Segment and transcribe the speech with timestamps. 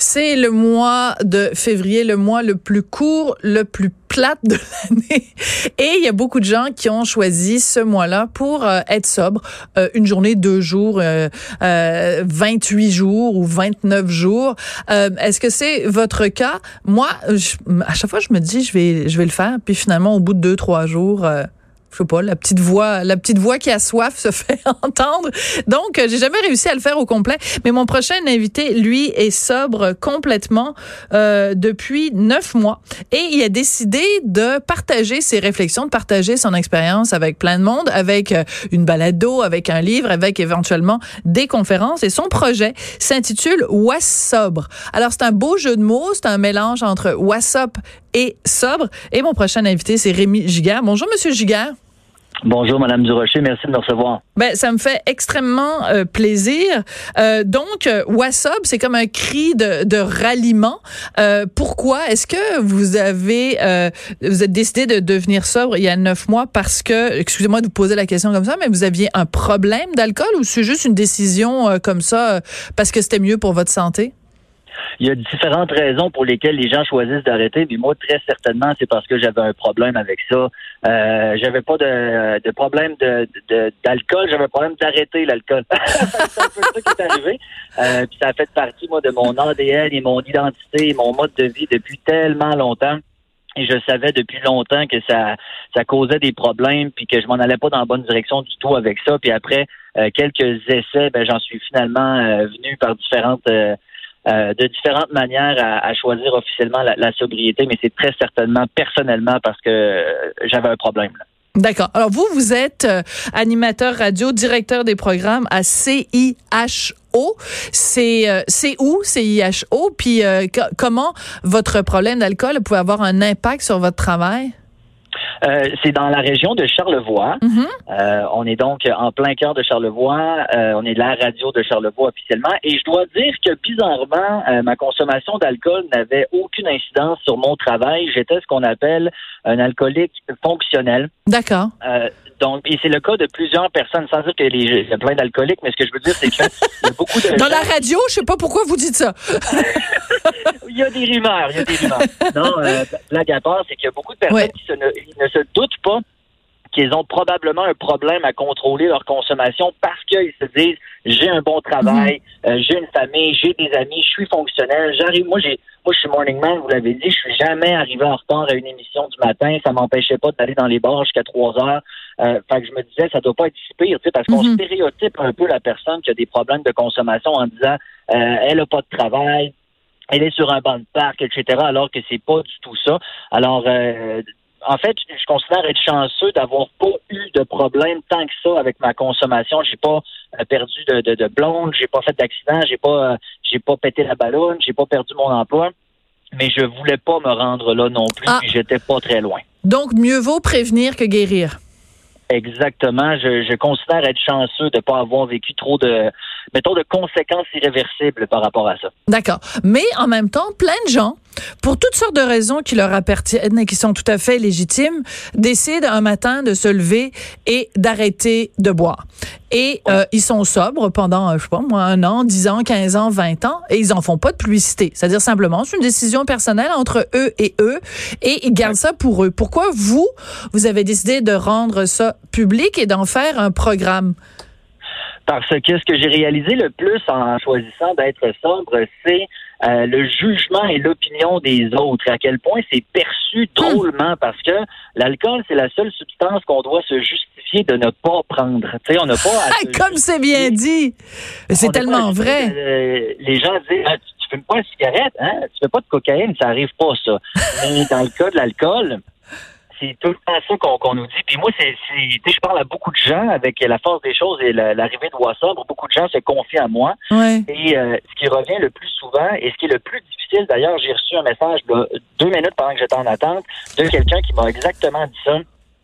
[0.00, 5.26] C'est le mois de février, le mois le plus court, le plus plate de l'année.
[5.76, 9.06] Et il y a beaucoup de gens qui ont choisi ce mois-là pour euh, être
[9.06, 9.42] sobre.
[9.76, 11.28] Euh, une journée, deux jours, euh,
[11.60, 14.54] 28 jours ou 29 jours.
[14.88, 16.60] Euh, est-ce que c'est votre cas?
[16.84, 19.56] Moi, je, à chaque fois, je me dis, je vais, je vais le faire.
[19.64, 21.28] Puis finalement, au bout de deux, trois jours,
[21.90, 25.30] je sais pas, la petite voix, la petite voix qui a soif se fait entendre.
[25.66, 27.38] Donc, euh, j'ai jamais réussi à le faire au complet.
[27.64, 30.74] Mais mon prochain invité, lui, est sobre complètement
[31.12, 32.80] euh, depuis neuf mois
[33.12, 37.64] et il a décidé de partager ses réflexions, de partager son expérience avec plein de
[37.64, 42.02] monde, avec euh, une balado, avec un livre, avec éventuellement des conférences.
[42.02, 44.68] Et son projet s'intitule Was sobre.
[44.92, 47.78] Alors, c'est un beau jeu de mots, c'est un mélange entre WhatsApp
[48.14, 48.88] et sobre.
[49.12, 50.82] Et mon prochain invité, c'est Rémi Giguère.
[50.82, 51.72] Bonjour, Monsieur Giguère.
[52.44, 53.40] Bonjour, Madame Durocher.
[53.40, 54.20] Merci de me recevoir.
[54.36, 56.84] Ben, ça me fait extrêmement euh, plaisir.
[57.18, 60.78] Euh, donc, euh, WhatsApp, c'est comme un cri de, de ralliement.
[61.18, 63.58] Euh, pourquoi est-ce que vous avez
[64.22, 67.66] vous êtes décidé de devenir sobre il y a neuf mois parce que, excusez-moi de
[67.66, 70.84] vous poser la question comme ça, mais vous aviez un problème d'alcool ou c'est juste
[70.84, 72.40] une décision comme ça
[72.76, 74.12] parce que c'était mieux pour votre santé?
[75.00, 77.66] Il y a différentes raisons pour lesquelles les gens choisissent d'arrêter.
[77.70, 80.48] Mais moi, très certainement, c'est parce que j'avais un problème avec ça.
[80.86, 83.28] Euh, j'avais pas de, de problème de,
[83.84, 85.64] d'alcool, j'avais un problème d'arrêter l'alcool.
[85.86, 87.38] c'est un peu ça qui est arrivé.
[87.78, 91.14] Euh, puis ça a fait partie, moi, de mon ADN et mon identité et mon
[91.14, 92.98] mode de vie depuis tellement longtemps.
[93.56, 95.36] Et je savais depuis longtemps que ça,
[95.74, 98.56] ça causait des problèmes, puis que je m'en allais pas dans la bonne direction du
[98.60, 99.18] tout avec ça.
[99.18, 103.74] Puis après euh, quelques essais, ben j'en suis finalement euh, venu par différentes euh,
[104.26, 109.58] euh, de différentes manières à, choisir officiellement la, sobriété, mais c'est très certainement personnellement parce
[109.60, 110.02] que euh,
[110.44, 111.12] j'avais un problème.
[111.54, 111.88] D'accord.
[111.94, 113.02] Alors vous, vous êtes euh,
[113.32, 117.36] animateur radio, directeur des programmes à CIHO.
[117.72, 120.22] C'est c'est où CIHO Puis
[120.76, 124.52] comment votre problème d'alcool pouvait avoir un impact sur votre travail?
[125.44, 127.36] Euh, c'est dans la région de Charlevoix.
[127.42, 127.66] Mhm.
[127.90, 130.46] euh, on est donc en plein cœur de Charlevoix.
[130.54, 132.54] Euh, on est la radio de Charlevoix officiellement.
[132.62, 137.56] Et je dois dire que bizarrement, euh, ma consommation d'alcool n'avait aucune incidence sur mon
[137.56, 138.10] travail.
[138.14, 139.10] J'étais ce qu'on appelle
[139.44, 140.12] un alcoolique
[140.42, 141.08] fonctionnel.
[141.26, 141.68] D'accord.
[142.40, 145.60] Donc, et c'est le cas de plusieurs personnes, sans dire qu'il y a plein d'alcooliques,
[145.62, 147.36] mais ce que je veux dire, c'est qu'il y a beaucoup de...
[147.38, 149.12] Dans la radio, je sais pas pourquoi vous dites ça.
[150.68, 151.98] il y a des rumeurs, il y a des rumeurs.
[152.34, 154.72] Non, euh, blague à part, c'est qu'il y a beaucoup de personnes qui
[155.20, 155.98] ne, se doutent pas
[156.70, 160.76] qu'ils ont probablement un problème à contrôler leur consommation parce qu'ils se disent
[161.06, 162.52] j'ai un bon travail, mhm.
[162.52, 166.00] euh, j'ai une famille, j'ai des amis, je suis fonctionnel, j'arrive moi j'ai moi je
[166.00, 169.08] suis morning man, vous l'avez dit, je suis jamais arrivé en retard à une émission
[169.08, 171.80] du matin, ça m'empêchait pas d'aller dans les bars jusqu'à trois heures.
[172.20, 174.26] Euh, fait que je me disais ça doit pas être si pire, tu sais parce
[174.26, 174.54] qu'on mhm.
[174.54, 177.76] stéréotype un peu la personne qui a des problèmes de consommation en disant
[178.12, 179.54] euh, elle a pas de travail,
[180.08, 182.98] elle est sur un banc de parc, etc., alors que c'est pas du tout ça.
[183.30, 184.22] Alors, euh,
[184.66, 188.80] en fait, je considère être chanceux d'avoir pas eu de problème tant que ça avec
[188.80, 189.62] ma consommation.
[189.62, 190.00] J'ai pas
[190.40, 193.76] euh, perdu de, de, de blonde, j'ai pas fait d'accident, j'ai pas euh, j'ai pas
[193.76, 195.70] pété la ballonne, j'ai pas perdu mon emploi.
[196.38, 198.38] Mais je voulais pas me rendre là non plus, ah.
[198.40, 199.40] puis j'étais pas très loin.
[199.64, 201.58] Donc, mieux vaut prévenir que guérir.
[202.30, 203.16] Exactement.
[203.18, 206.10] Je, je, considère être chanceux de ne pas avoir vécu trop de,
[206.54, 208.88] mettons, de conséquences irréversibles par rapport à ça.
[209.08, 209.40] D'accord.
[209.62, 211.16] Mais en même temps, plein de gens,
[211.62, 215.02] pour toutes sortes de raisons qui leur appartiennent et qui sont tout à fait légitimes,
[215.34, 217.12] décident un matin de se lever
[217.46, 219.06] et d'arrêter de boire.
[219.50, 222.96] Et euh, ils sont sobres pendant, je sais pas moi, un an, dix ans, quinze
[222.96, 224.90] ans, vingt ans, et ils en font pas de publicité.
[224.94, 227.78] C'est-à-dire simplement, c'est une décision personnelle entre eux et eux,
[228.20, 229.30] et ils gardent ça pour eux.
[229.30, 230.08] Pourquoi vous,
[230.52, 234.14] vous avez décidé de rendre ça public et d'en faire un programme?
[235.28, 239.26] Parce que ce que j'ai réalisé le plus en choisissant d'être sobre, c'est
[239.62, 242.10] euh, le jugement et l'opinion des autres.
[242.10, 244.54] À quel point c'est perçu drôlement parce que
[244.96, 248.66] l'alcool, c'est la seule substance qu'on doit se justifier de ne pas prendre.
[248.86, 249.50] Tu sais, on n'a pas.
[249.78, 250.94] Comme c'est bien dit.
[251.50, 252.48] C'est tellement vrai.
[252.48, 255.40] Euh, les gens disent ah, tu, tu fumes pas une cigarette, hein?
[255.42, 257.18] Tu fais pas de cocaïne, ça arrive pas ça.
[257.68, 259.02] Mais dans le cas de l'alcool,
[259.80, 261.22] c'est tout le temps ça qu'on nous dit.
[261.26, 264.52] Puis moi, c'est, je parle à beaucoup de gens avec la force des choses et
[264.52, 265.64] l'arrivée de Wassabre.
[265.66, 266.94] Beaucoup de gens se confient à moi.
[267.10, 270.46] Et euh, ce qui revient le plus souvent et ce qui est le plus difficile,
[270.48, 271.60] d'ailleurs, j'ai reçu un message
[272.18, 273.44] deux minutes pendant que j'étais en attente
[273.76, 275.38] de quelqu'un qui m'a exactement dit ça.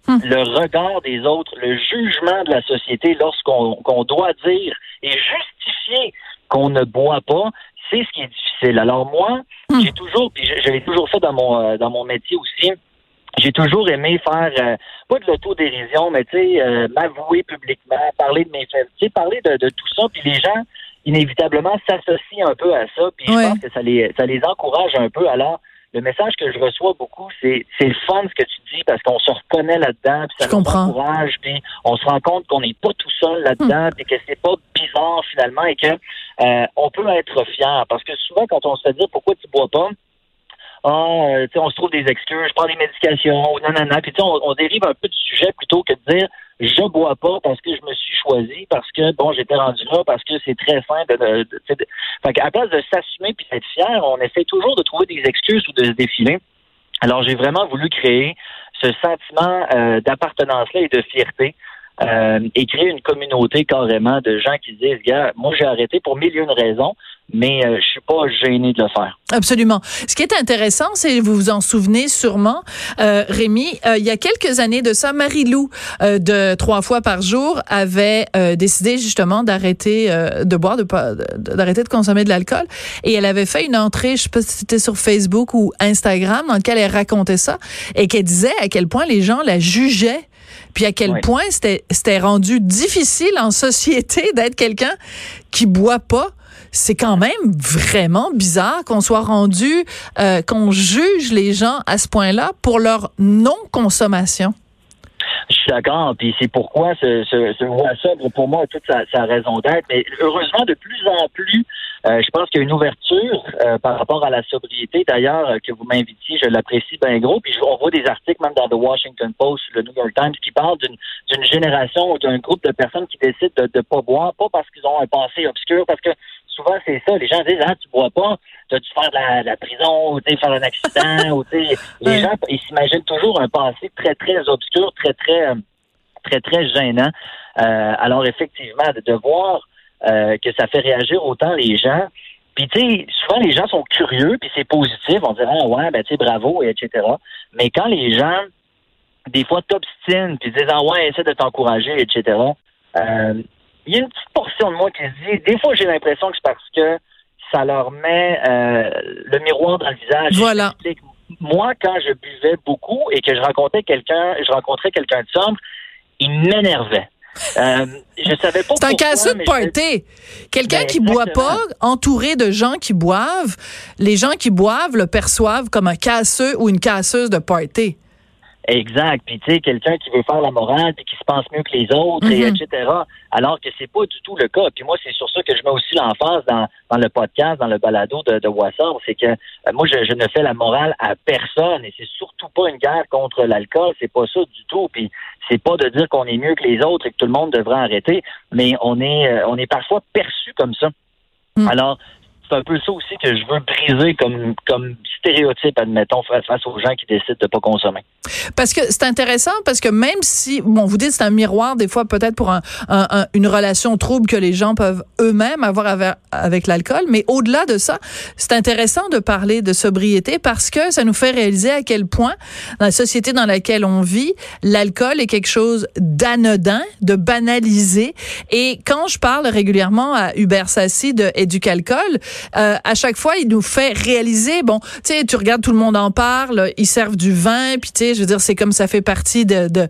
[0.06, 0.20] Hum.
[0.23, 6.12] Le regard des autres, le jugement de la société lorsqu'on doit dire et justifier
[6.49, 7.50] qu'on ne boit pas,
[7.91, 8.79] c'est ce qui est difficile.
[8.79, 9.81] Alors moi, hum.
[9.81, 12.73] j'ai toujours, puis je, l'ai toujours fait dans mon euh, dans mon métier aussi,
[13.38, 14.76] j'ai toujours aimé faire euh,
[15.08, 19.10] pas de l'autodérision, mais tu sais, euh, m'avouer publiquement, parler de mes faits, tu sais,
[19.10, 20.62] parler de, de, tout ça, puis les gens
[21.04, 24.94] inévitablement s'associent un peu à ça, puis je pense que ça les ça les encourage
[24.96, 25.28] un peu.
[25.28, 25.60] Alors,
[25.92, 29.02] le message que je reçois beaucoup, c'est c'est le fun ce que tu dis parce
[29.02, 32.75] qu'on se reconnaît là-dedans, puis ça nous encourage, puis on se rend compte qu'on n'est
[32.75, 33.94] pas tout seul là-dedans, hmm.
[33.96, 35.92] puis que c'est pas bizarre finalement et que
[36.40, 39.46] euh, on peut être fier parce que souvent quand on se fait dire pourquoi tu
[39.48, 39.90] bois pas,
[40.84, 44.00] euh, on se trouve des excuses, je prends des médications, non.
[44.02, 46.28] Puis on, on dérive un peu du sujet plutôt que de dire
[46.60, 50.02] je bois pas parce que je me suis choisi, parce que bon, j'étais rendu là,
[50.06, 51.19] parce que c'est très simple.
[51.19, 51.86] De, de, de,
[52.25, 55.66] fait à place de s'assumer puis d'être fier, on essaie toujours de trouver des excuses
[55.69, 56.38] ou de se défiler.
[57.00, 58.36] Alors j'ai vraiment voulu créer
[58.81, 61.54] ce sentiment euh, d'appartenance-là et de fierté
[62.02, 66.17] euh, et créer une communauté carrément de gens qui disent, gars, moi j'ai arrêté pour
[66.17, 66.94] mille et une raisons,
[67.32, 69.19] mais euh, je suis pas gêné de le faire.
[69.32, 69.81] Absolument.
[69.85, 72.62] Ce qui est intéressant, c'est vous vous en souvenez sûrement,
[73.00, 75.70] euh, Rémi, euh, il y a quelques années de ça, Marie-Lou
[76.02, 78.26] euh, de trois fois par jour avait
[78.56, 80.85] décidé justement d'arrêter de boire, de
[81.37, 82.64] d'arrêter de consommer de l'alcool,
[83.02, 86.46] et elle avait fait une entrée, je sais pas si c'était sur Facebook ou Instagram,
[86.49, 87.58] dans lequel elle racontait ça
[87.94, 90.29] et qu'elle disait à quel point les gens la jugeaient
[90.74, 94.94] puis à quel point c'était c'était rendu difficile en société d'être quelqu'un
[95.50, 96.28] qui boit pas
[96.74, 99.84] c'est quand même vraiment bizarre qu'on soit rendu,
[100.18, 104.54] euh, qu'on juge les gens à ce point-là pour leur non-consommation.
[105.48, 107.64] Je suis d'accord, puis c'est pourquoi ce, ce, ce
[108.02, 109.84] sobre, pour moi, a toute sa, raison d'être.
[109.88, 111.64] Mais heureusement, de plus en plus,
[112.06, 115.04] euh, je pense qu'il y a une ouverture euh, par rapport à la sobriété.
[115.06, 117.40] D'ailleurs, que vous m'invitiez, je l'apprécie bien gros.
[117.40, 120.50] Puis on voit des articles même dans The Washington Post, le New York Times, qui
[120.50, 124.48] parlent d'une génération ou d'un groupe de personnes qui décident de ne pas boire, pas
[124.52, 126.10] parce qu'ils ont un passé obscur, parce que
[126.54, 127.16] souvent, c'est ça.
[127.16, 128.36] Les gens disent, ah, tu bois pas,
[128.68, 132.60] tu as dû faire de la, prison, ou faire un accident, ou les gens, ils
[132.60, 135.54] s'imaginent toujours un passé très, très obscur, très, très, euh,
[136.24, 137.10] très, très gênant.
[137.60, 139.60] Euh, alors, effectivement, de, voir
[140.08, 142.08] euh, que ça fait réagir autant les gens.
[142.54, 145.18] Puis, tu sais, souvent, les gens sont curieux, puis c'est positif.
[145.22, 147.04] On dirait, ah, ouais, ben, tu sais, bravo, et etc.
[147.52, 148.42] Mais quand les gens,
[149.28, 152.38] des fois, t'obstinent, puis disent, ah, ouais, essaie de t'encourager, etc.,
[152.96, 153.42] euh,
[153.86, 156.30] il y a une petite portion de moi qui se dit, des fois, j'ai l'impression
[156.30, 156.98] que c'est parce que
[157.52, 158.90] ça leur met euh,
[159.26, 160.32] le miroir dans le visage.
[160.34, 160.72] Voilà.
[161.40, 165.58] Moi, quand je buvais beaucoup et que je rencontrais quelqu'un, je rencontrais quelqu'un de sombre,
[166.20, 167.08] il m'énervait.
[167.56, 167.86] Euh,
[168.16, 168.75] je savais pas.
[168.76, 170.04] C'est un casseux de party.
[170.50, 173.56] Quelqu'un ben, qui boit pas, entouré de gens qui boivent,
[173.98, 177.96] les gens qui boivent le perçoivent comme un casseux ou une casseuse de party.
[178.66, 179.22] Exact.
[179.26, 181.76] Puis tu sais, quelqu'un qui veut faire la morale puis qui se pense mieux que
[181.76, 182.56] les autres, et mhm.
[182.56, 182.90] etc.
[183.31, 184.69] Alors que c'est pas du tout le cas.
[184.75, 187.66] Puis moi, c'est sur ça que je mets aussi l'emphase dans, dans le podcast, dans
[187.66, 190.94] le balado de, de Wassard, c'est que euh, moi, je, je, ne fais la morale
[190.99, 193.94] à personne et c'est surtout pas une guerre contre l'alcool.
[194.00, 194.88] C'est pas ça du tout.
[194.93, 195.10] Puis
[195.50, 197.52] c'est pas de dire qu'on est mieux que les autres et que tout le monde
[197.52, 200.88] devrait arrêter, mais on est euh, on est parfois perçu comme ça.
[201.56, 201.69] Mm.
[201.69, 201.99] Alors,
[202.54, 206.79] c'est un peu ça aussi que je veux briser comme, comme stéréotype, admettons, face aux
[206.79, 208.00] gens qui décident de pas consommer.
[208.56, 211.88] Parce que c'est intéressant, parce que même si, bon, vous dites c'est un miroir, des
[211.88, 212.60] fois peut-être pour un,
[213.34, 217.79] une relation trouble que les gens peuvent eux-mêmes avoir avec, avec l'alcool, mais au-delà de
[217.79, 217.98] ça,
[218.36, 222.34] c'est intéressant de parler de sobriété parce que ça nous fait réaliser à quel point,
[222.79, 228.14] dans la société dans laquelle on vit, l'alcool est quelque chose d'anodin, de banalisé.
[228.50, 232.19] Et quand je parle régulièrement à Hubert Sassi de Éducalcool,
[232.56, 235.79] euh, à chaque fois, il nous fait réaliser, bon, tu sais, tu regardes, tout le
[235.79, 238.72] monde en parle, ils servent du vin, puis tu sais, je veux dire, c'est comme
[238.72, 239.89] ça fait partie de, de,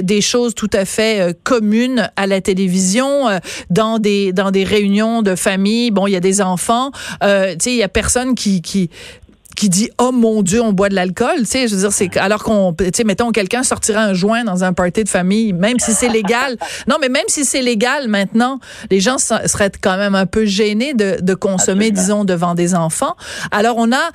[0.00, 3.38] des choses tout à fait euh, communes à la télévision, euh,
[3.70, 5.90] dans des dans des réunions de famille.
[5.90, 8.90] Bon, il y a des enfants, tu sais, il y a personne qui qui
[9.54, 12.16] qui dit oh mon dieu on boit de l'alcool tu sais je veux dire c'est
[12.16, 15.78] alors qu'on tu sais mettons quelqu'un sortira un joint dans un party de famille même
[15.78, 16.56] si c'est légal.
[16.88, 18.58] Non mais même si c'est légal maintenant
[18.90, 23.16] les gens seraient quand même un peu gênés de, de consommer disons devant des enfants.
[23.50, 24.10] Alors on a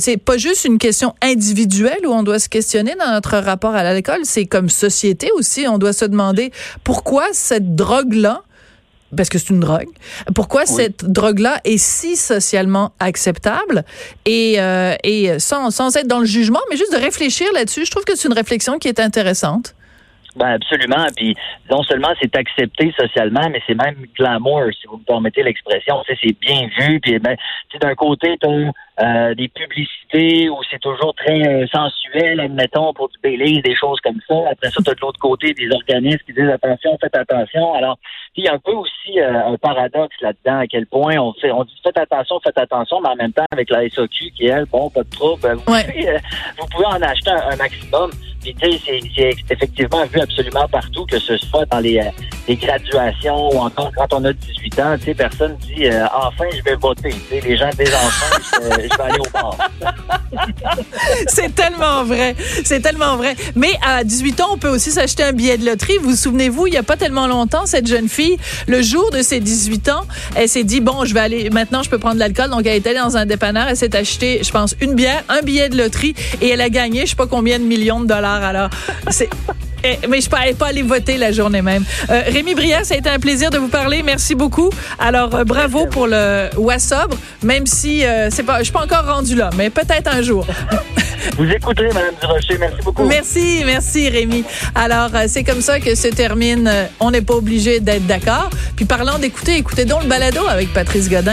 [0.00, 3.82] c'est pas juste une question individuelle où on doit se questionner dans notre rapport à
[3.82, 6.52] l'alcool, c'est comme société aussi, on doit se demander
[6.84, 8.42] pourquoi cette drogue-là
[9.16, 9.88] parce que c'est une drogue.
[10.34, 13.84] Pourquoi cette drogue-là est si socialement acceptable
[14.24, 17.84] et, euh, et sans, sans être dans le jugement, mais juste de réfléchir là-dessus.
[17.84, 19.74] Je trouve que c'est une réflexion qui est intéressante.
[20.36, 21.06] Ben absolument.
[21.16, 21.36] Puis
[21.70, 25.96] non seulement c'est accepté socialement, mais c'est même glamour, si vous me permettez l'expression.
[26.06, 27.00] C'est bien vu.
[27.00, 27.36] Puis ben,
[27.80, 28.48] d'un côté, tu
[29.02, 33.98] euh, des publicités où c'est toujours très euh, sensuel, admettons, pour du Baileys, des choses
[34.00, 34.34] comme ça.
[34.50, 37.72] Après ça, tu as de l'autre côté des organismes qui disent attention, faites attention.
[37.74, 37.98] Alors,
[38.36, 41.50] il y a un peu aussi euh, un paradoxe là-dedans, à quel point on fait
[41.50, 44.66] on dit faites attention, faites attention, mais en même temps, avec la SOQ qui, elle,
[44.66, 46.18] bon, pas de trouble, vous, pouvez,
[46.58, 48.10] vous pouvez en acheter un maximum.
[48.40, 52.10] Puis tu sais, c'est effectivement vu absolument partout, que ce soit dans les, euh,
[52.48, 56.46] les graduations ou encore quand on a 18 ans, tu sais, personne dit euh, enfin
[56.56, 57.10] je vais voter.
[57.10, 58.40] Tu sais, les gens des enfants,
[61.28, 63.36] c'est tellement vrai, c'est tellement vrai.
[63.56, 65.98] Mais à 18 ans, on peut aussi s'acheter un billet de loterie.
[65.98, 69.22] Vous vous souvenez-vous, il y a pas tellement longtemps, cette jeune fille, le jour de
[69.22, 70.02] ses 18 ans,
[70.34, 72.50] elle s'est dit bon, je vais aller maintenant, je peux prendre de l'alcool.
[72.50, 75.42] Donc elle est allée dans un dépanneur, elle s'est acheté, je pense, une bière, un
[75.42, 78.42] billet de loterie et elle a gagné, je sais pas combien de millions de dollars
[78.42, 78.70] alors,
[79.10, 79.28] c'est.
[79.82, 81.84] Eh, mais je ne pas aller voter la journée même.
[82.10, 84.02] Euh, Rémi Brière, ça a été un plaisir de vous parler.
[84.02, 84.70] Merci beaucoup.
[84.98, 89.06] Alors, euh, bravo pour le Wassobre, même si euh, c'est pas, je suis pas encore
[89.06, 90.46] rendu là, mais peut-être un jour.
[91.36, 92.56] Vous écouterez, Mme Durocher.
[92.58, 93.04] Merci beaucoup.
[93.04, 94.42] Merci, merci, Rémi.
[94.74, 96.70] Alors, c'est comme ça que se termine.
[96.98, 98.48] on n'est pas obligé d'être d'accord.
[98.74, 101.28] Puis, parlant d'écouter, écoutez donc le balado avec Patrice Godin.